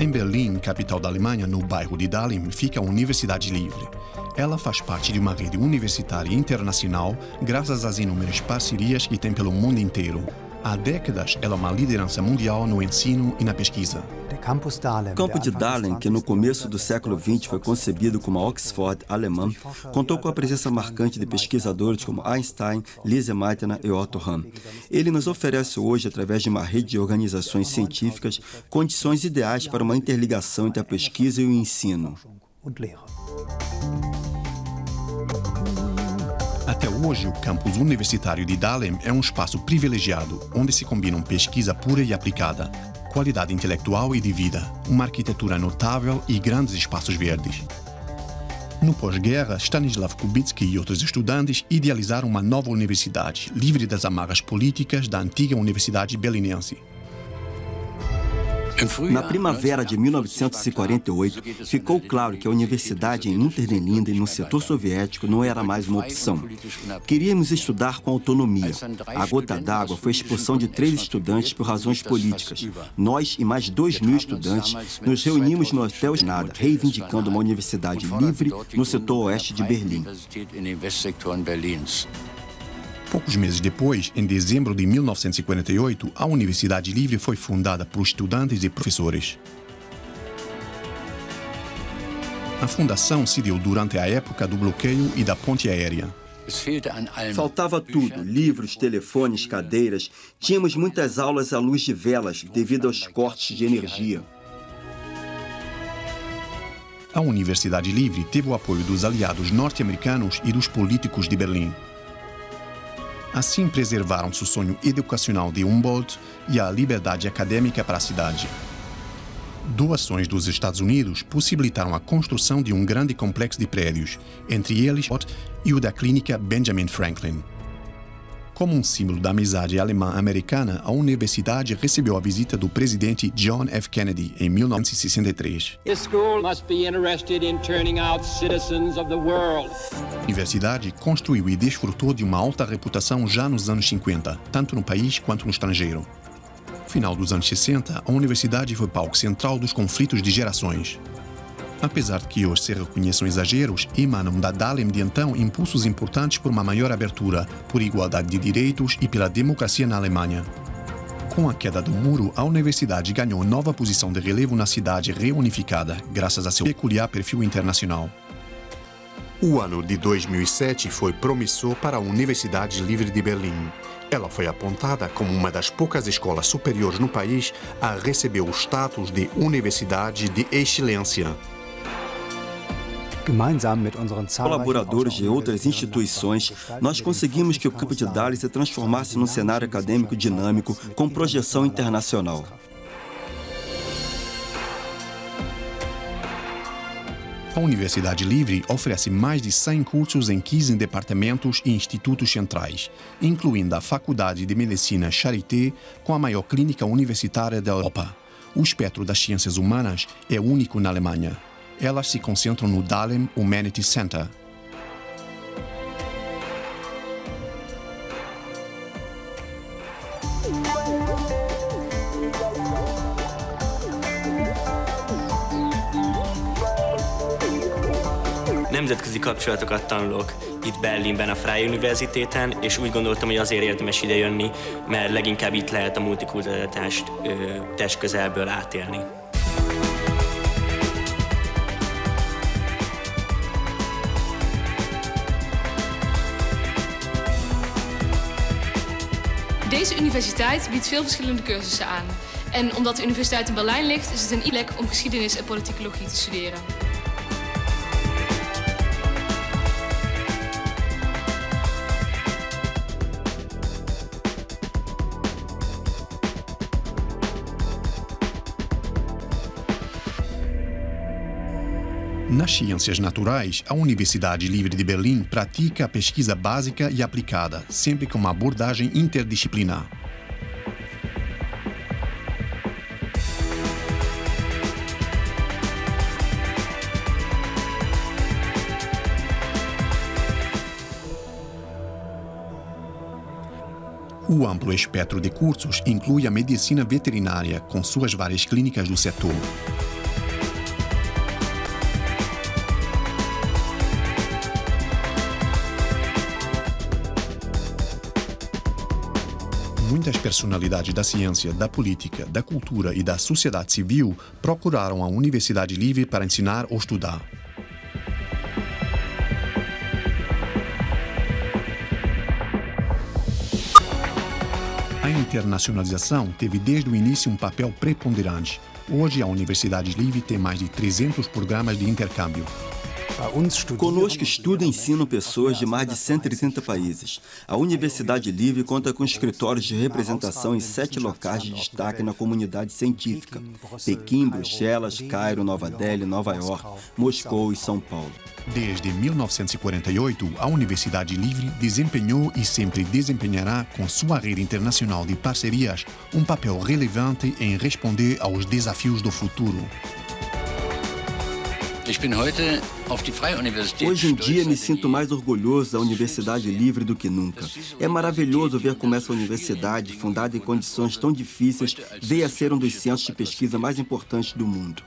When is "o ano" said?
169.40-169.82